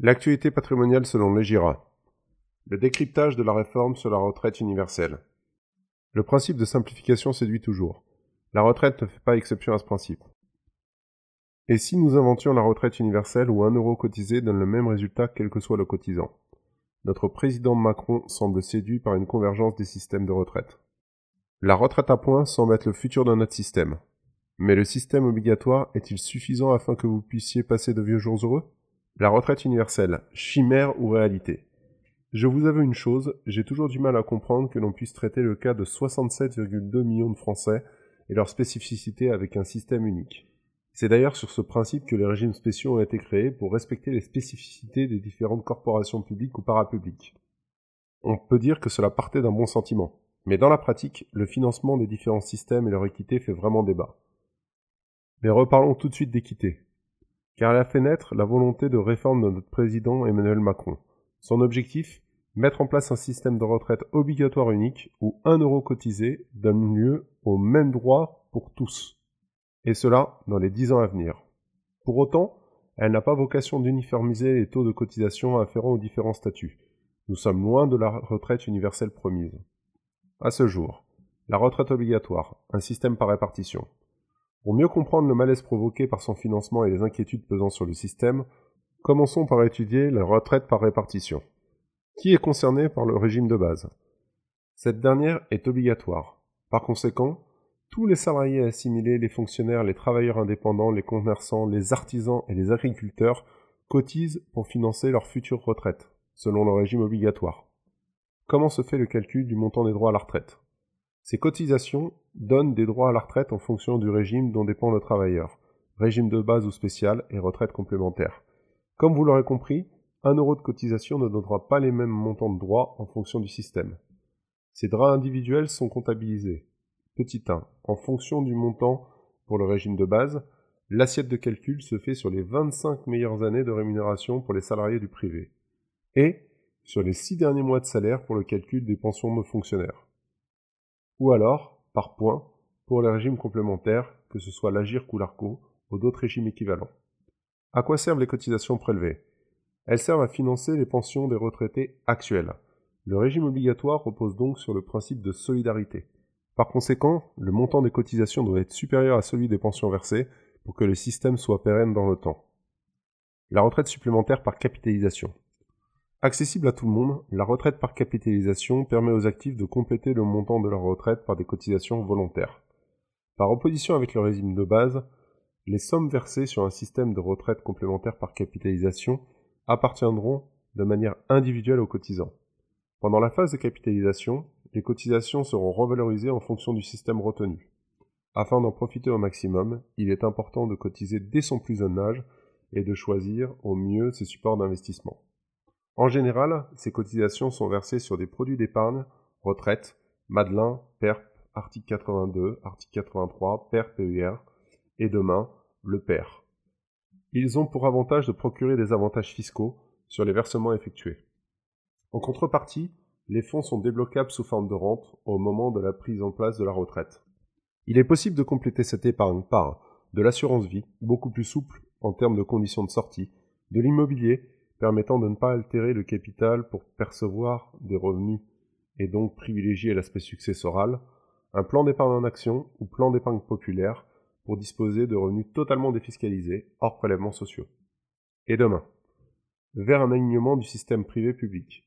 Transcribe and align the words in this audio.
L'actualité 0.00 0.52
patrimoniale 0.52 1.06
selon 1.06 1.34
les 1.34 1.42
GIRA. 1.42 1.90
Le 2.68 2.78
décryptage 2.78 3.34
de 3.34 3.42
la 3.42 3.52
réforme 3.52 3.96
sur 3.96 4.10
la 4.10 4.16
retraite 4.16 4.60
universelle. 4.60 5.18
Le 6.12 6.22
principe 6.22 6.56
de 6.56 6.64
simplification 6.64 7.32
séduit 7.32 7.60
toujours. 7.60 8.04
La 8.54 8.62
retraite 8.62 9.02
ne 9.02 9.08
fait 9.08 9.18
pas 9.18 9.36
exception 9.36 9.72
à 9.72 9.78
ce 9.78 9.84
principe. 9.84 10.22
Et 11.66 11.78
si 11.78 11.96
nous 11.96 12.16
inventions 12.16 12.52
la 12.52 12.62
retraite 12.62 13.00
universelle 13.00 13.50
où 13.50 13.64
un 13.64 13.72
euro 13.72 13.96
cotisé 13.96 14.40
donne 14.40 14.60
le 14.60 14.66
même 14.66 14.86
résultat 14.86 15.26
quel 15.26 15.50
que 15.50 15.58
soit 15.58 15.76
le 15.76 15.84
cotisant? 15.84 16.30
Notre 17.04 17.26
président 17.26 17.74
Macron 17.74 18.22
semble 18.28 18.62
séduit 18.62 19.00
par 19.00 19.16
une 19.16 19.26
convergence 19.26 19.74
des 19.74 19.84
systèmes 19.84 20.26
de 20.26 20.32
retraite. 20.32 20.78
La 21.60 21.74
retraite 21.74 22.10
à 22.10 22.16
points 22.16 22.44
semble 22.44 22.76
être 22.76 22.86
le 22.86 22.92
futur 22.92 23.24
de 23.24 23.34
notre 23.34 23.52
système. 23.52 23.98
Mais 24.58 24.76
le 24.76 24.84
système 24.84 25.24
obligatoire 25.24 25.90
est-il 25.94 26.18
suffisant 26.18 26.72
afin 26.72 26.94
que 26.94 27.08
vous 27.08 27.20
puissiez 27.20 27.64
passer 27.64 27.94
de 27.94 28.02
vieux 28.02 28.18
jours 28.18 28.38
heureux? 28.44 28.62
La 29.20 29.30
retraite 29.30 29.64
universelle, 29.64 30.20
chimère 30.32 31.00
ou 31.00 31.08
réalité? 31.08 31.64
Je 32.32 32.46
vous 32.46 32.66
avoue 32.66 32.82
une 32.82 32.94
chose, 32.94 33.34
j'ai 33.46 33.64
toujours 33.64 33.88
du 33.88 33.98
mal 33.98 34.16
à 34.16 34.22
comprendre 34.22 34.70
que 34.70 34.78
l'on 34.78 34.92
puisse 34.92 35.12
traiter 35.12 35.42
le 35.42 35.56
cas 35.56 35.74
de 35.74 35.84
67,2 35.84 37.02
millions 37.02 37.30
de 37.30 37.36
Français 37.36 37.82
et 38.30 38.34
leur 38.34 38.48
spécificité 38.48 39.32
avec 39.32 39.56
un 39.56 39.64
système 39.64 40.06
unique. 40.06 40.46
C'est 40.92 41.08
d'ailleurs 41.08 41.34
sur 41.34 41.50
ce 41.50 41.60
principe 41.62 42.06
que 42.06 42.14
les 42.14 42.26
régimes 42.26 42.52
spéciaux 42.52 42.98
ont 42.98 43.00
été 43.00 43.18
créés 43.18 43.50
pour 43.50 43.72
respecter 43.72 44.12
les 44.12 44.20
spécificités 44.20 45.08
des 45.08 45.18
différentes 45.18 45.64
corporations 45.64 46.22
publiques 46.22 46.56
ou 46.56 46.62
parapubliques. 46.62 47.34
On 48.22 48.38
peut 48.38 48.60
dire 48.60 48.78
que 48.78 48.88
cela 48.88 49.10
partait 49.10 49.42
d'un 49.42 49.50
bon 49.50 49.66
sentiment, 49.66 50.20
mais 50.46 50.58
dans 50.58 50.68
la 50.68 50.78
pratique, 50.78 51.26
le 51.32 51.46
financement 51.46 51.96
des 51.96 52.06
différents 52.06 52.40
systèmes 52.40 52.86
et 52.86 52.92
leur 52.92 53.04
équité 53.04 53.40
fait 53.40 53.52
vraiment 53.52 53.82
débat. 53.82 54.14
Mais 55.42 55.50
reparlons 55.50 55.96
tout 55.96 56.08
de 56.08 56.14
suite 56.14 56.30
d'équité. 56.30 56.84
Car 57.58 57.72
elle 57.72 57.80
a 57.80 57.84
fait 57.84 58.00
naître 58.00 58.36
la 58.36 58.44
volonté 58.44 58.88
de 58.88 58.96
réforme 58.96 59.42
de 59.42 59.50
notre 59.50 59.68
président 59.68 60.24
Emmanuel 60.26 60.60
Macron. 60.60 60.96
Son 61.40 61.60
objectif? 61.60 62.22
Mettre 62.54 62.80
en 62.80 62.86
place 62.86 63.10
un 63.10 63.16
système 63.16 63.58
de 63.58 63.64
retraite 63.64 64.04
obligatoire 64.12 64.70
unique 64.70 65.12
où 65.20 65.40
un 65.44 65.58
euro 65.58 65.80
cotisé 65.80 66.46
donne 66.54 66.94
lieu 66.94 67.26
au 67.42 67.58
même 67.58 67.90
droit 67.90 68.46
pour 68.52 68.70
tous. 68.70 69.18
Et 69.84 69.94
cela 69.94 70.38
dans 70.46 70.58
les 70.58 70.70
dix 70.70 70.92
ans 70.92 71.00
à 71.00 71.08
venir. 71.08 71.42
Pour 72.04 72.16
autant, 72.18 72.56
elle 72.96 73.10
n'a 73.10 73.20
pas 73.20 73.34
vocation 73.34 73.80
d'uniformiser 73.80 74.54
les 74.54 74.68
taux 74.68 74.84
de 74.84 74.92
cotisation 74.92 75.58
afférents 75.58 75.92
aux 75.92 75.98
différents 75.98 76.34
statuts. 76.34 76.78
Nous 77.28 77.36
sommes 77.36 77.62
loin 77.62 77.88
de 77.88 77.96
la 77.96 78.10
retraite 78.10 78.68
universelle 78.68 79.10
promise. 79.10 79.58
À 80.40 80.52
ce 80.52 80.68
jour, 80.68 81.04
la 81.48 81.56
retraite 81.56 81.90
obligatoire, 81.90 82.54
un 82.72 82.80
système 82.80 83.16
par 83.16 83.28
répartition. 83.28 83.88
Pour 84.68 84.74
mieux 84.74 84.88
comprendre 84.88 85.28
le 85.28 85.34
malaise 85.34 85.62
provoqué 85.62 86.06
par 86.06 86.20
son 86.20 86.34
financement 86.34 86.84
et 86.84 86.90
les 86.90 87.02
inquiétudes 87.02 87.46
pesant 87.46 87.70
sur 87.70 87.86
le 87.86 87.94
système, 87.94 88.44
commençons 89.00 89.46
par 89.46 89.64
étudier 89.64 90.10
la 90.10 90.22
retraite 90.22 90.66
par 90.66 90.82
répartition. 90.82 91.42
Qui 92.18 92.34
est 92.34 92.38
concerné 92.38 92.90
par 92.90 93.06
le 93.06 93.16
régime 93.16 93.48
de 93.48 93.56
base? 93.56 93.88
Cette 94.74 95.00
dernière 95.00 95.40
est 95.50 95.66
obligatoire. 95.68 96.42
Par 96.68 96.82
conséquent, 96.82 97.40
tous 97.88 98.06
les 98.06 98.14
salariés 98.14 98.62
assimilés, 98.62 99.16
les 99.16 99.30
fonctionnaires, 99.30 99.84
les 99.84 99.94
travailleurs 99.94 100.36
indépendants, 100.36 100.90
les 100.90 101.02
commerçants, 101.02 101.64
les 101.64 101.94
artisans 101.94 102.42
et 102.48 102.54
les 102.54 102.70
agriculteurs 102.70 103.46
cotisent 103.88 104.44
pour 104.52 104.66
financer 104.66 105.10
leur 105.10 105.26
future 105.26 105.64
retraite, 105.64 106.10
selon 106.34 106.66
le 106.66 106.72
régime 106.72 107.00
obligatoire. 107.00 107.64
Comment 108.46 108.68
se 108.68 108.82
fait 108.82 108.98
le 108.98 109.06
calcul 109.06 109.46
du 109.46 109.54
montant 109.54 109.86
des 109.86 109.92
droits 109.92 110.10
à 110.10 110.12
la 110.12 110.18
retraite? 110.18 110.58
Ces 111.28 111.36
cotisations 111.36 112.14
donnent 112.36 112.72
des 112.72 112.86
droits 112.86 113.10
à 113.10 113.12
la 113.12 113.20
retraite 113.20 113.52
en 113.52 113.58
fonction 113.58 113.98
du 113.98 114.08
régime 114.08 114.50
dont 114.50 114.64
dépend 114.64 114.90
le 114.90 114.98
travailleur, 114.98 115.58
régime 115.98 116.30
de 116.30 116.40
base 116.40 116.64
ou 116.64 116.70
spécial 116.70 117.26
et 117.28 117.38
retraite 117.38 117.72
complémentaire. 117.72 118.42
Comme 118.96 119.12
vous 119.12 119.24
l'aurez 119.24 119.44
compris, 119.44 119.86
un 120.22 120.36
euro 120.36 120.56
de 120.56 120.62
cotisation 120.62 121.18
ne 121.18 121.28
donnera 121.28 121.68
pas 121.68 121.80
les 121.80 121.92
mêmes 121.92 122.08
montants 122.08 122.50
de 122.50 122.58
droits 122.58 122.96
en 122.98 123.04
fonction 123.04 123.40
du 123.40 123.48
système. 123.48 123.98
Ces 124.72 124.88
droits 124.88 125.12
individuels 125.12 125.68
sont 125.68 125.90
comptabilisés. 125.90 126.66
Petit 127.14 127.44
1. 127.46 127.62
En 127.84 127.96
fonction 127.96 128.40
du 128.40 128.54
montant 128.54 129.06
pour 129.46 129.58
le 129.58 129.66
régime 129.66 129.96
de 129.96 130.06
base, 130.06 130.42
l'assiette 130.88 131.28
de 131.28 131.36
calcul 131.36 131.82
se 131.82 131.98
fait 131.98 132.14
sur 132.14 132.30
les 132.30 132.40
25 132.40 133.06
meilleures 133.06 133.42
années 133.42 133.64
de 133.64 133.70
rémunération 133.70 134.40
pour 134.40 134.54
les 134.54 134.62
salariés 134.62 134.98
du 134.98 135.08
privé 135.08 135.50
et 136.16 136.48
sur 136.84 137.02
les 137.02 137.12
6 137.12 137.36
derniers 137.36 137.62
mois 137.62 137.80
de 137.80 137.84
salaire 137.84 138.24
pour 138.24 138.34
le 138.34 138.44
calcul 138.44 138.86
des 138.86 138.96
pensions 138.96 139.36
de 139.36 139.42
fonctionnaires 139.42 140.07
ou 141.18 141.32
alors, 141.32 141.82
par 141.92 142.16
points, 142.16 142.44
pour 142.86 143.02
les 143.02 143.10
régimes 143.10 143.36
complémentaires, 143.36 144.14
que 144.30 144.38
ce 144.38 144.50
soit 144.50 144.70
l'AGIRC 144.70 145.12
ou 145.12 145.18
l'ARCO, 145.18 145.60
ou 145.90 145.98
d'autres 145.98 146.20
régimes 146.20 146.46
équivalents. 146.46 146.90
À 147.72 147.82
quoi 147.82 147.98
servent 147.98 148.20
les 148.20 148.26
cotisations 148.26 148.78
prélevées? 148.78 149.24
Elles 149.86 149.98
servent 149.98 150.22
à 150.22 150.28
financer 150.28 150.76
les 150.76 150.86
pensions 150.86 151.28
des 151.28 151.36
retraités 151.36 151.98
actuels. 152.06 152.52
Le 153.06 153.16
régime 153.16 153.44
obligatoire 153.44 154.04
repose 154.04 154.36
donc 154.36 154.58
sur 154.58 154.74
le 154.74 154.82
principe 154.82 155.22
de 155.22 155.32
solidarité. 155.32 156.06
Par 156.56 156.68
conséquent, 156.68 157.24
le 157.38 157.52
montant 157.52 157.82
des 157.82 157.90
cotisations 157.90 158.42
doit 158.42 158.60
être 158.60 158.72
supérieur 158.72 159.16
à 159.16 159.22
celui 159.22 159.48
des 159.48 159.58
pensions 159.58 159.88
versées 159.88 160.28
pour 160.64 160.74
que 160.74 160.84
le 160.84 160.94
système 160.94 161.38
soit 161.38 161.62
pérenne 161.62 161.94
dans 161.94 162.10
le 162.10 162.16
temps. 162.16 162.44
La 163.50 163.62
retraite 163.62 163.86
supplémentaire 163.86 164.42
par 164.42 164.58
capitalisation. 164.58 165.32
Accessible 166.20 166.66
à 166.66 166.72
tout 166.72 166.84
le 166.84 166.90
monde, 166.90 167.22
la 167.30 167.44
retraite 167.44 167.78
par 167.78 167.94
capitalisation 167.94 168.84
permet 168.84 169.12
aux 169.12 169.28
actifs 169.28 169.56
de 169.56 169.64
compléter 169.64 170.14
le 170.14 170.24
montant 170.24 170.58
de 170.58 170.68
leur 170.68 170.80
retraite 170.80 171.24
par 171.24 171.36
des 171.36 171.44
cotisations 171.44 172.02
volontaires. 172.02 172.60
Par 173.36 173.52
opposition 173.52 173.94
avec 173.94 174.14
le 174.14 174.20
régime 174.20 174.56
de 174.56 174.64
base, 174.64 175.04
les 175.68 175.78
sommes 175.78 176.08
versées 176.08 176.46
sur 176.46 176.64
un 176.64 176.70
système 176.70 177.14
de 177.14 177.20
retraite 177.20 177.62
complémentaire 177.62 178.16
par 178.16 178.34
capitalisation 178.34 179.20
appartiendront 179.68 180.42
de 180.74 180.82
manière 180.82 181.14
individuelle 181.28 181.78
aux 181.78 181.86
cotisants. 181.86 182.32
Pendant 182.98 183.20
la 183.20 183.30
phase 183.30 183.52
de 183.52 183.56
capitalisation, 183.56 184.44
les 184.74 184.82
cotisations 184.82 185.44
seront 185.44 185.70
revalorisées 185.70 186.30
en 186.30 186.40
fonction 186.40 186.72
du 186.72 186.82
système 186.82 187.20
retenu. 187.20 187.70
Afin 188.34 188.60
d'en 188.60 188.72
profiter 188.72 189.10
au 189.10 189.18
maximum, 189.18 189.82
il 189.96 190.10
est 190.10 190.24
important 190.24 190.66
de 190.66 190.74
cotiser 190.74 191.20
dès 191.20 191.42
son 191.42 191.60
plus 191.60 191.76
jeune 191.76 192.00
âge 192.00 192.24
et 192.72 192.82
de 192.82 192.94
choisir 192.94 193.54
au 193.62 193.76
mieux 193.76 194.10
ses 194.10 194.24
supports 194.24 194.56
d'investissement. 194.56 195.22
En 195.98 196.06
général, 196.06 196.64
ces 196.76 196.92
cotisations 196.92 197.50
sont 197.50 197.66
versées 197.66 197.98
sur 197.98 198.16
des 198.16 198.28
produits 198.28 198.56
d'épargne, 198.56 199.04
retraite, 199.42 199.98
Madelin, 200.28 200.80
PERP, 201.00 201.24
article 201.54 201.86
82, 201.86 202.60
article 202.62 202.92
83, 202.92 203.68
PER, 203.72 203.82
PER, 203.96 204.34
et 205.00 205.08
demain, 205.08 205.50
le 205.82 206.00
PER. 206.00 206.44
Ils 207.32 207.58
ont 207.58 207.66
pour 207.66 207.84
avantage 207.84 208.28
de 208.28 208.32
procurer 208.32 208.76
des 208.76 208.92
avantages 208.92 209.34
fiscaux 209.34 209.76
sur 210.06 210.24
les 210.24 210.32
versements 210.32 210.72
effectués. 210.72 211.26
En 212.12 212.20
contrepartie, 212.20 212.92
les 213.26 213.42
fonds 213.42 213.62
sont 213.62 213.80
débloquables 213.80 214.30
sous 214.30 214.44
forme 214.44 214.68
de 214.68 214.74
rente 214.74 215.16
au 215.24 215.36
moment 215.36 215.72
de 215.72 215.80
la 215.80 215.92
prise 215.92 216.22
en 216.22 216.30
place 216.30 216.58
de 216.58 216.64
la 216.64 216.70
retraite. 216.70 217.24
Il 217.88 217.98
est 217.98 218.04
possible 218.04 218.36
de 218.36 218.44
compléter 218.44 218.84
cette 218.84 219.04
épargne 219.04 219.42
par 219.42 219.80
de 220.14 220.22
l'assurance 220.22 220.66
vie, 220.66 220.84
beaucoup 221.00 221.30
plus 221.30 221.42
souple 221.42 221.82
en 222.00 222.12
termes 222.12 222.36
de 222.36 222.44
conditions 222.44 222.84
de 222.84 222.90
sortie, 222.90 223.32
de 223.72 223.80
l'immobilier 223.80 224.54
permettant 224.78 225.18
de 225.18 225.28
ne 225.28 225.34
pas 225.34 225.52
altérer 225.52 225.92
le 225.92 226.02
capital 226.02 226.68
pour 226.68 226.84
percevoir 226.84 227.72
des 227.80 227.96
revenus 227.96 228.40
et 228.98 229.08
donc 229.08 229.36
privilégier 229.36 229.94
l'aspect 229.94 230.20
successoral, 230.20 231.00
un 231.52 231.62
plan 231.62 231.84
d'épargne 231.84 232.12
en 232.12 232.24
action 232.24 232.66
ou 232.78 232.86
plan 232.86 233.10
d'épargne 233.10 233.40
populaire 233.40 234.06
pour 234.44 234.56
disposer 234.56 235.06
de 235.06 235.16
revenus 235.16 235.46
totalement 235.52 235.92
défiscalisés, 235.92 236.68
hors 236.80 236.96
prélèvements 236.98 237.32
sociaux. 237.32 237.66
Et 238.46 238.56
demain, 238.56 238.84
vers 239.74 240.00
un 240.00 240.12
alignement 240.12 240.56
du 240.56 240.66
système 240.66 241.04
privé-public. 241.04 241.84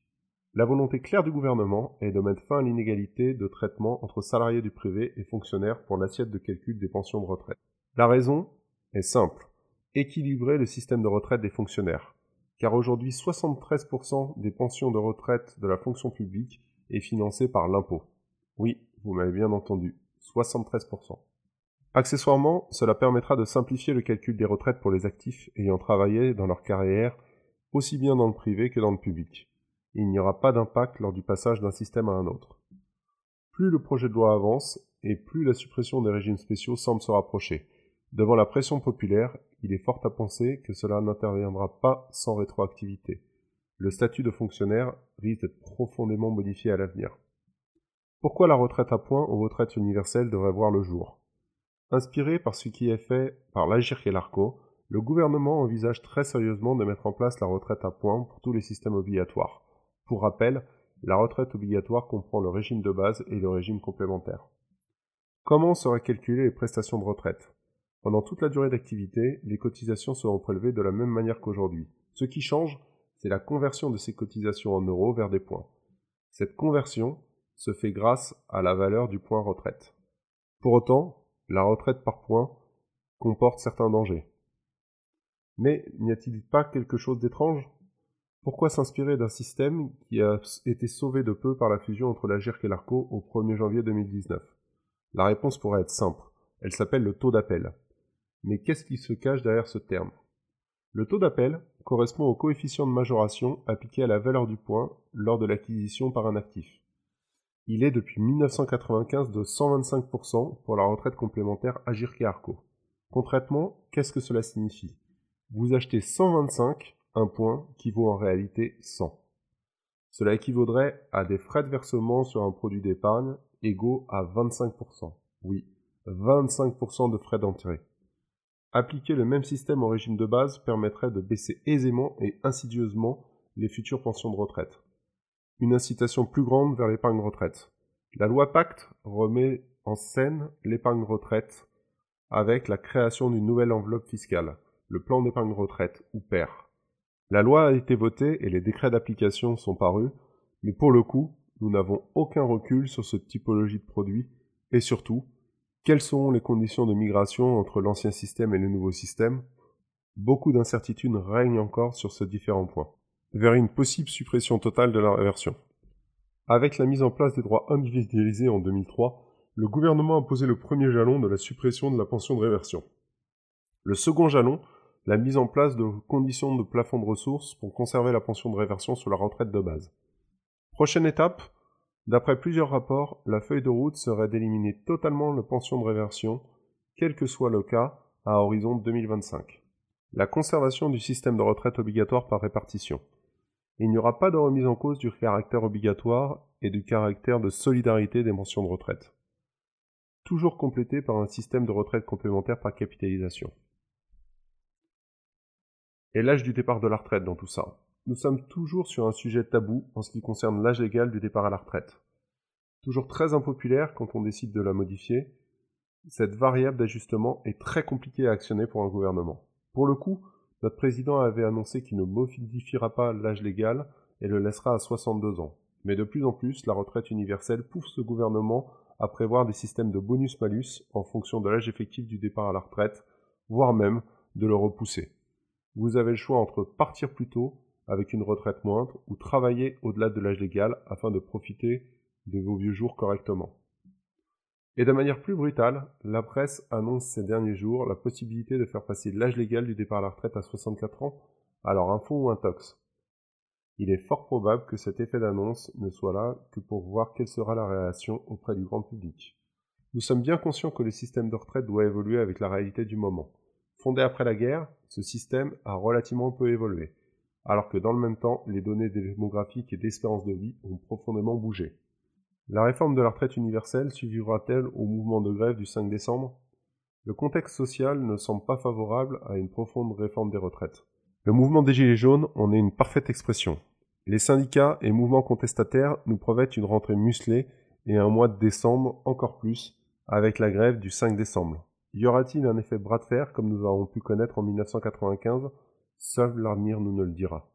La 0.54 0.64
volonté 0.64 1.00
claire 1.00 1.24
du 1.24 1.32
gouvernement 1.32 1.96
est 2.00 2.12
de 2.12 2.20
mettre 2.20 2.42
fin 2.42 2.58
à 2.58 2.62
l'inégalité 2.62 3.34
de 3.34 3.48
traitement 3.48 4.04
entre 4.04 4.20
salariés 4.20 4.62
du 4.62 4.70
privé 4.70 5.12
et 5.16 5.24
fonctionnaires 5.24 5.82
pour 5.84 5.96
l'assiette 5.96 6.30
de 6.30 6.38
calcul 6.38 6.78
des 6.78 6.88
pensions 6.88 7.20
de 7.20 7.26
retraite. 7.26 7.58
La 7.96 8.06
raison 8.06 8.48
est 8.92 9.02
simple. 9.02 9.48
Équilibrer 9.94 10.58
le 10.58 10.66
système 10.66 11.02
de 11.02 11.08
retraite 11.08 11.40
des 11.40 11.50
fonctionnaires 11.50 12.14
car 12.62 12.74
aujourd'hui 12.74 13.10
73% 13.10 14.40
des 14.40 14.52
pensions 14.52 14.92
de 14.92 14.98
retraite 14.98 15.58
de 15.58 15.66
la 15.66 15.76
fonction 15.76 16.10
publique 16.10 16.62
est 16.90 17.00
financée 17.00 17.48
par 17.48 17.66
l'impôt. 17.66 18.04
Oui, 18.56 18.86
vous 19.02 19.14
m'avez 19.14 19.32
bien 19.32 19.50
entendu, 19.50 19.98
73%. 20.32 21.18
Accessoirement, 21.92 22.68
cela 22.70 22.94
permettra 22.94 23.34
de 23.34 23.44
simplifier 23.44 23.94
le 23.94 24.00
calcul 24.00 24.36
des 24.36 24.44
retraites 24.44 24.78
pour 24.78 24.92
les 24.92 25.06
actifs 25.06 25.50
ayant 25.56 25.76
travaillé 25.76 26.34
dans 26.34 26.46
leur 26.46 26.62
carrière 26.62 27.16
aussi 27.72 27.98
bien 27.98 28.14
dans 28.14 28.28
le 28.28 28.32
privé 28.32 28.70
que 28.70 28.78
dans 28.78 28.92
le 28.92 28.98
public. 28.98 29.50
Il 29.94 30.08
n'y 30.08 30.20
aura 30.20 30.38
pas 30.38 30.52
d'impact 30.52 31.00
lors 31.00 31.12
du 31.12 31.22
passage 31.22 31.60
d'un 31.60 31.72
système 31.72 32.08
à 32.08 32.12
un 32.12 32.28
autre. 32.28 32.60
Plus 33.50 33.70
le 33.70 33.82
projet 33.82 34.08
de 34.08 34.14
loi 34.14 34.34
avance, 34.34 34.78
et 35.02 35.16
plus 35.16 35.42
la 35.42 35.54
suppression 35.54 36.00
des 36.00 36.12
régimes 36.12 36.38
spéciaux 36.38 36.76
semble 36.76 37.02
se 37.02 37.10
rapprocher. 37.10 37.66
Devant 38.12 38.36
la 38.36 38.46
pression 38.46 38.78
populaire, 38.78 39.36
il 39.62 39.72
est 39.72 39.84
fort 39.84 40.00
à 40.04 40.10
penser 40.10 40.60
que 40.64 40.72
cela 40.72 41.00
n'interviendra 41.00 41.80
pas 41.80 42.08
sans 42.10 42.34
rétroactivité. 42.34 43.22
Le 43.78 43.90
statut 43.90 44.22
de 44.22 44.30
fonctionnaire 44.30 44.94
risque 45.18 45.42
d'être 45.42 45.60
profondément 45.60 46.30
modifié 46.30 46.70
à 46.72 46.76
l'avenir. 46.76 47.16
Pourquoi 48.20 48.46
la 48.46 48.54
retraite 48.54 48.92
à 48.92 48.98
points 48.98 49.26
ou 49.28 49.40
retraite 49.40 49.76
universelle 49.76 50.30
devrait 50.30 50.52
voir 50.52 50.70
le 50.70 50.82
jour? 50.82 51.18
Inspiré 51.90 52.38
par 52.38 52.54
ce 52.54 52.68
qui 52.68 52.90
est 52.90 52.98
fait 52.98 53.36
par 53.52 53.66
l'Agir 53.66 54.00
et 54.06 54.10
l'ARCO, 54.10 54.60
Le 54.92 55.00
gouvernement 55.00 55.62
envisage 55.62 56.02
très 56.02 56.22
sérieusement 56.22 56.76
de 56.76 56.84
mettre 56.84 57.06
en 57.06 57.14
place 57.14 57.40
la 57.40 57.46
retraite 57.46 57.82
à 57.82 57.90
points 57.90 58.24
pour 58.24 58.42
tous 58.42 58.52
les 58.52 58.60
systèmes 58.60 58.94
obligatoires. 58.94 59.62
Pour 60.04 60.20
rappel, 60.20 60.66
la 61.02 61.16
retraite 61.16 61.54
obligatoire 61.54 62.08
comprend 62.08 62.40
le 62.40 62.50
régime 62.50 62.82
de 62.82 62.90
base 62.90 63.24
et 63.28 63.36
le 63.36 63.48
régime 63.48 63.80
complémentaire. 63.80 64.50
Comment 65.44 65.74
seraient 65.74 66.02
calculées 66.02 66.44
les 66.44 66.50
prestations 66.50 66.98
de 66.98 67.04
retraite? 67.04 67.54
Pendant 68.02 68.22
toute 68.22 68.42
la 68.42 68.48
durée 68.48 68.68
d'activité, 68.68 69.40
les 69.44 69.58
cotisations 69.58 70.14
seront 70.14 70.40
prélevées 70.40 70.72
de 70.72 70.82
la 70.82 70.90
même 70.90 71.10
manière 71.10 71.40
qu'aujourd'hui. 71.40 71.88
Ce 72.14 72.24
qui 72.24 72.40
change, 72.40 72.78
c'est 73.18 73.28
la 73.28 73.38
conversion 73.38 73.90
de 73.90 73.96
ces 73.96 74.12
cotisations 74.12 74.74
en 74.74 74.82
euros 74.82 75.12
vers 75.12 75.30
des 75.30 75.38
points. 75.38 75.66
Cette 76.30 76.56
conversion 76.56 77.18
se 77.54 77.72
fait 77.72 77.92
grâce 77.92 78.34
à 78.48 78.60
la 78.60 78.74
valeur 78.74 79.08
du 79.08 79.20
point 79.20 79.40
retraite. 79.40 79.94
Pour 80.60 80.72
autant, 80.72 81.24
la 81.48 81.62
retraite 81.62 82.02
par 82.02 82.22
points 82.22 82.50
comporte 83.18 83.60
certains 83.60 83.90
dangers. 83.90 84.26
Mais 85.58 85.84
n'y 86.00 86.10
a-t-il 86.10 86.42
pas 86.42 86.64
quelque 86.64 86.96
chose 86.96 87.20
d'étrange? 87.20 87.70
Pourquoi 88.42 88.68
s'inspirer 88.68 89.16
d'un 89.16 89.28
système 89.28 89.92
qui 90.08 90.20
a 90.20 90.40
été 90.66 90.88
sauvé 90.88 91.22
de 91.22 91.32
peu 91.32 91.56
par 91.56 91.68
la 91.68 91.78
fusion 91.78 92.08
entre 92.08 92.26
la 92.26 92.40
GIRC 92.40 92.64
et 92.64 92.68
l'ARCO 92.68 93.06
au 93.12 93.20
1er 93.20 93.54
janvier 93.54 93.82
2019 93.84 94.42
La 95.14 95.26
réponse 95.26 95.58
pourrait 95.58 95.82
être 95.82 95.90
simple. 95.90 96.22
Elle 96.60 96.72
s'appelle 96.72 97.04
le 97.04 97.14
taux 97.14 97.30
d'appel. 97.30 97.72
Mais 98.44 98.58
qu'est-ce 98.58 98.84
qui 98.84 98.96
se 98.96 99.12
cache 99.12 99.42
derrière 99.42 99.68
ce 99.68 99.78
terme? 99.78 100.10
Le 100.92 101.06
taux 101.06 101.18
d'appel 101.18 101.60
correspond 101.84 102.24
au 102.24 102.34
coefficient 102.34 102.86
de 102.86 102.92
majoration 102.92 103.60
appliqué 103.66 104.02
à 104.02 104.06
la 104.06 104.18
valeur 104.18 104.46
du 104.46 104.56
point 104.56 104.90
lors 105.14 105.38
de 105.38 105.46
l'acquisition 105.46 106.10
par 106.10 106.26
un 106.26 106.36
actif. 106.36 106.66
Il 107.66 107.84
est 107.84 107.90
depuis 107.90 108.20
1995 108.20 109.30
de 109.30 109.44
125% 109.44 110.62
pour 110.64 110.76
la 110.76 110.84
retraite 110.84 111.16
complémentaire 111.16 111.78
Agirc 111.86 112.20
et 112.20 112.24
Arco. 112.24 112.64
Concrètement, 113.10 113.76
qu'est-ce 113.92 114.12
que 114.12 114.20
cela 114.20 114.42
signifie? 114.42 114.96
Vous 115.50 115.74
achetez 115.74 116.00
125, 116.00 116.96
un 117.14 117.26
point 117.26 117.68
qui 117.78 117.90
vaut 117.90 118.10
en 118.10 118.16
réalité 118.16 118.76
100. 118.80 119.18
Cela 120.10 120.34
équivaudrait 120.34 121.00
à 121.12 121.24
des 121.24 121.38
frais 121.38 121.62
de 121.62 121.68
versement 121.68 122.24
sur 122.24 122.42
un 122.42 122.50
produit 122.50 122.80
d'épargne 122.80 123.36
égaux 123.62 124.06
à 124.08 124.24
25%. 124.24 125.12
Oui, 125.42 125.64
25% 126.06 127.12
de 127.12 127.18
frais 127.18 127.38
d'entrée. 127.38 127.80
Appliquer 128.72 129.14
le 129.14 129.24
même 129.24 129.44
système 129.44 129.82
au 129.82 129.88
régime 129.88 130.16
de 130.16 130.26
base 130.26 130.58
permettrait 130.64 131.10
de 131.10 131.20
baisser 131.20 131.60
aisément 131.66 132.16
et 132.20 132.38
insidieusement 132.42 133.24
les 133.56 133.68
futures 133.68 134.02
pensions 134.02 134.30
de 134.30 134.36
retraite 134.36 134.80
une 135.62 135.74
incitation 135.74 136.26
plus 136.26 136.42
grande 136.42 136.76
vers 136.76 136.88
l'épargne 136.88 137.20
retraite. 137.20 137.70
La 138.16 138.26
loi 138.26 138.52
Pacte 138.52 138.90
remet 139.04 139.64
en 139.84 139.94
scène 139.94 140.48
l'épargne 140.64 141.04
retraite 141.04 141.68
avec 142.30 142.66
la 142.66 142.76
création 142.76 143.30
d'une 143.30 143.46
nouvelle 143.46 143.70
enveloppe 143.70 144.08
fiscale, 144.08 144.56
le 144.88 145.04
plan 145.04 145.22
d'épargne 145.22 145.52
retraite, 145.52 146.02
ou 146.14 146.20
PER. 146.20 146.46
La 147.30 147.42
loi 147.42 147.68
a 147.68 147.72
été 147.72 147.94
votée 147.94 148.44
et 148.44 148.50
les 148.50 148.60
décrets 148.60 148.90
d'application 148.90 149.56
sont 149.56 149.76
parus, 149.76 150.10
mais 150.64 150.72
pour 150.72 150.90
le 150.90 151.04
coup, 151.04 151.36
nous 151.60 151.70
n'avons 151.70 152.02
aucun 152.16 152.42
recul 152.42 152.88
sur 152.88 153.04
cette 153.04 153.28
typologie 153.28 153.78
de 153.78 153.86
produit 153.86 154.28
et 154.72 154.80
surtout, 154.80 155.24
quelles 155.84 156.00
seront 156.00 156.30
les 156.30 156.40
conditions 156.40 156.86
de 156.86 156.94
migration 156.94 157.58
entre 157.58 157.80
l'ancien 157.80 158.12
système 158.12 158.54
et 158.54 158.58
le 158.58 158.68
nouveau 158.68 158.92
système? 158.92 159.42
Beaucoup 160.16 160.52
d'incertitudes 160.52 161.16
règnent 161.16 161.58
encore 161.58 161.94
sur 161.94 162.12
ces 162.12 162.26
différents 162.26 162.66
points 162.66 162.88
vers 163.34 163.54
une 163.54 163.68
possible 163.68 164.08
suppression 164.08 164.58
totale 164.58 164.92
de 164.92 165.00
la 165.00 165.14
réversion. 165.14 165.56
Avec 166.48 166.78
la 166.78 166.86
mise 166.86 167.02
en 167.02 167.10
place 167.10 167.34
des 167.34 167.42
droits 167.42 167.66
individualisés 167.70 168.48
en 168.48 168.58
2003, 168.58 169.22
le 169.54 169.68
gouvernement 169.68 170.18
a 170.18 170.22
posé 170.22 170.46
le 170.46 170.58
premier 170.58 170.90
jalon 170.90 171.18
de 171.18 171.28
la 171.28 171.36
suppression 171.36 171.90
de 171.90 171.98
la 171.98 172.04
pension 172.04 172.36
de 172.36 172.42
réversion. 172.42 172.84
Le 173.84 173.94
second 173.94 174.28
jalon, 174.28 174.60
la 175.06 175.16
mise 175.16 175.36
en 175.36 175.46
place 175.46 175.76
de 175.76 175.84
conditions 176.08 176.54
de 176.54 176.62
plafond 176.62 176.98
de 176.98 177.06
ressources 177.06 177.54
pour 177.54 177.74
conserver 177.74 178.12
la 178.12 178.20
pension 178.20 178.50
de 178.50 178.56
réversion 178.56 178.94
sur 178.94 179.10
la 179.10 179.16
retraite 179.16 179.50
de 179.50 179.60
base. 179.60 179.92
Prochaine 180.72 181.06
étape, 181.06 181.42
d'après 182.06 182.38
plusieurs 182.38 182.70
rapports, 182.70 183.22
la 183.26 183.40
feuille 183.40 183.62
de 183.62 183.68
route 183.68 183.96
serait 183.96 184.28
d'éliminer 184.28 184.76
totalement 184.86 185.32
la 185.32 185.42
pension 185.42 185.80
de 185.80 185.86
réversion, 185.86 186.40
quel 186.96 187.14
que 187.14 187.26
soit 187.26 187.50
le 187.50 187.62
cas, 187.62 187.98
à 188.24 188.38
horizon 188.38 188.76
2025. 188.76 189.62
La 190.12 190.26
conservation 190.26 190.90
du 190.90 191.00
système 191.00 191.36
de 191.36 191.42
retraite 191.42 191.78
obligatoire 191.78 192.28
par 192.28 192.40
répartition 192.40 193.00
il 193.78 193.90
n'y 193.90 193.98
aura 193.98 194.18
pas 194.18 194.30
de 194.30 194.36
remise 194.36 194.66
en 194.66 194.76
cause 194.76 194.98
du 194.98 195.10
caractère 195.10 195.64
obligatoire 195.64 196.46
et 196.60 196.70
du 196.70 196.84
caractère 196.84 197.40
de 197.40 197.50
solidarité 197.50 198.22
des 198.22 198.30
mentions 198.30 198.62
de 198.62 198.68
retraite. 198.68 199.12
Toujours 200.24 200.56
complété 200.56 201.02
par 201.02 201.16
un 201.16 201.26
système 201.26 201.66
de 201.66 201.72
retraite 201.72 202.04
complémentaire 202.04 202.60
par 202.60 202.74
capitalisation. 202.74 203.52
Et 206.14 206.22
l'âge 206.22 206.44
du 206.44 206.52
départ 206.52 206.78
de 206.78 206.86
la 206.86 206.96
retraite 206.96 207.24
dans 207.24 207.34
tout 207.34 207.46
ça. 207.48 207.81
Nous 208.06 208.16
sommes 208.16 208.44
toujours 208.48 208.88
sur 208.88 209.06
un 209.06 209.12
sujet 209.12 209.44
tabou 209.44 209.88
en 209.94 210.02
ce 210.02 210.10
qui 210.10 210.20
concerne 210.20 210.60
l'âge 210.60 210.80
légal 210.80 211.12
du 211.12 211.20
départ 211.20 211.46
à 211.46 211.50
la 211.50 211.56
retraite. 211.56 212.00
Toujours 212.82 213.06
très 213.06 213.32
impopulaire 213.32 213.94
quand 213.94 214.16
on 214.16 214.22
décide 214.22 214.50
de 214.50 214.60
la 214.60 214.72
modifier, 214.72 215.32
cette 216.08 216.34
variable 216.34 216.78
d'ajustement 216.78 217.42
est 217.44 217.60
très 217.60 217.84
compliquée 217.84 218.26
à 218.26 218.32
actionner 218.32 218.66
pour 218.66 218.82
un 218.82 218.88
gouvernement. 218.88 219.44
Pour 219.72 219.86
le 219.86 219.94
coup, 219.94 220.20
notre 220.64 220.74
président 220.74 221.20
avait 221.20 221.44
annoncé 221.44 221.84
qu'il 221.84 221.96
ne 221.96 222.02
modifiera 222.02 222.92
pas 222.92 223.12
l'âge 223.12 223.40
légal 223.40 223.86
et 224.20 224.26
le 224.26 224.40
laissera 224.40 224.74
à 224.74 224.80
62 224.80 225.38
ans. 225.38 225.56
Mais 225.84 225.94
de 225.94 226.02
plus 226.02 226.24
en 226.24 226.32
plus, 226.32 226.66
la 226.66 226.72
retraite 226.72 227.12
universelle 227.12 227.62
pousse 227.62 227.92
ce 227.94 228.00
gouvernement 228.00 228.66
à 228.98 229.06
prévoir 229.06 229.46
des 229.46 229.52
systèmes 229.52 229.92
de 229.92 230.00
bonus-malus 230.00 230.82
en 230.92 231.04
fonction 231.04 231.40
de 231.40 231.48
l'âge 231.48 231.68
effectif 231.68 232.08
du 232.08 232.18
départ 232.18 232.48
à 232.48 232.52
la 232.52 232.60
retraite, 232.60 233.04
voire 233.48 233.72
même 233.72 234.02
de 234.34 234.48
le 234.48 234.56
repousser. 234.56 235.12
Vous 235.76 235.96
avez 235.96 236.10
le 236.10 236.16
choix 236.16 236.38
entre 236.38 236.64
partir 236.64 237.14
plus 237.14 237.28
tôt 237.28 237.61
avec 237.86 238.12
une 238.12 238.22
retraite 238.22 238.64
moindre 238.64 239.00
ou 239.06 239.16
travailler 239.16 239.78
au-delà 239.82 240.08
de 240.08 240.20
l'âge 240.20 240.40
légal 240.40 240.76
afin 240.86 241.10
de 241.10 241.18
profiter 241.18 241.86
de 242.26 242.40
vos 242.40 242.56
vieux 242.56 242.72
jours 242.72 242.96
correctement. 242.96 243.58
Et 244.76 244.84
de 244.84 244.92
manière 244.92 245.20
plus 245.20 245.34
brutale, 245.34 245.86
la 246.02 246.22
presse 246.22 246.66
annonce 246.70 247.04
ces 247.04 247.24
derniers 247.24 247.54
jours 247.54 247.84
la 247.84 247.94
possibilité 247.94 248.56
de 248.56 248.64
faire 248.64 248.84
passer 248.84 249.12
l'âge 249.12 249.36
légal 249.36 249.66
du 249.66 249.74
départ 249.74 249.98
à 249.98 250.02
la 250.02 250.08
retraite 250.08 250.36
à 250.36 250.42
64 250.42 251.02
ans, 251.02 251.20
alors 251.64 251.90
un 251.90 251.98
fond 251.98 252.24
ou 252.24 252.30
un 252.30 252.36
tox. 252.36 252.78
Il 253.78 253.90
est 253.90 253.98
fort 253.98 254.26
probable 254.26 254.64
que 254.66 254.76
cet 254.76 255.00
effet 255.00 255.20
d'annonce 255.20 255.70
ne 255.76 255.90
soit 255.90 256.12
là 256.12 256.38
que 256.52 256.60
pour 256.60 256.82
voir 256.82 257.12
quelle 257.14 257.28
sera 257.28 257.54
la 257.54 257.66
réaction 257.66 258.22
auprès 258.26 258.54
du 258.54 258.64
grand 258.64 258.82
public. 258.82 259.38
Nous 259.94 260.00
sommes 260.00 260.22
bien 260.22 260.38
conscients 260.38 260.70
que 260.70 260.82
le 260.82 260.90
système 260.90 261.28
de 261.28 261.36
retraite 261.36 261.66
doit 261.66 261.84
évoluer 261.84 262.18
avec 262.18 262.40
la 262.40 262.48
réalité 262.48 262.86
du 262.86 262.96
moment. 262.96 263.30
Fondé 263.76 264.00
après 264.00 264.24
la 264.24 264.34
guerre, 264.34 264.68
ce 264.88 265.02
système 265.02 265.54
a 265.64 265.74
relativement 265.74 266.30
peu 266.30 266.48
évolué, 266.48 266.94
alors 267.44 267.68
que 267.68 267.78
dans 267.78 267.92
le 267.92 267.98
même 267.98 268.16
temps, 268.16 268.44
les 268.46 268.60
données 268.60 268.88
démographiques 268.88 269.72
et 269.72 269.76
d'espérance 269.76 270.24
de 270.24 270.32
vie 270.32 270.56
ont 270.64 270.76
profondément 270.76 271.34
bougé. 271.34 271.76
La 272.48 272.64
réforme 272.64 272.94
de 272.94 273.02
la 273.02 273.10
retraite 273.10 273.36
universelle 273.36 273.90
suivra-t-elle 273.90 274.66
au 274.66 274.84
mouvement 274.84 275.20
de 275.20 275.32
grève 275.32 275.56
du 275.56 275.66
5 275.66 275.88
décembre? 275.88 276.38
Le 277.04 277.14
contexte 277.14 277.56
social 277.56 278.00
ne 278.00 278.16
semble 278.16 278.44
pas 278.44 278.56
favorable 278.56 279.20
à 279.26 279.36
une 279.36 279.48
profonde 279.48 279.92
réforme 279.98 280.30
des 280.30 280.38
retraites. 280.38 280.84
Le 281.24 281.32
mouvement 281.32 281.62
des 281.62 281.74
Gilets 281.74 281.96
jaunes 281.96 282.26
en 282.34 282.52
est 282.52 282.58
une 282.58 282.72
parfaite 282.72 283.10
expression. 283.10 283.58
Les 284.06 284.18
syndicats 284.18 284.78
et 284.82 284.90
mouvements 284.90 285.22
contestataires 285.22 285.96
nous 286.06 286.16
promettent 286.16 286.56
une 286.56 286.64
rentrée 286.64 286.96
musclée 286.96 287.46
et 287.86 287.96
un 287.96 288.08
mois 288.08 288.28
de 288.28 288.38
décembre 288.38 289.00
encore 289.04 289.38
plus 289.38 289.78
avec 290.08 290.38
la 290.38 290.50
grève 290.50 290.78
du 290.78 290.90
5 290.90 291.16
décembre. 291.16 291.64
Y 291.94 292.06
aura-t-il 292.06 292.46
un 292.46 292.56
effet 292.56 292.78
bras 292.78 292.98
de 292.98 293.04
fer 293.04 293.32
comme 293.32 293.48
nous 293.48 293.66
avons 293.66 293.86
pu 293.86 294.00
connaître 294.00 294.38
en 294.38 294.42
1995 294.42 295.50
Seul 296.04 296.36
l'avenir 296.36 296.80
nous 296.80 296.96
le 296.96 297.06
dira. 297.06 297.51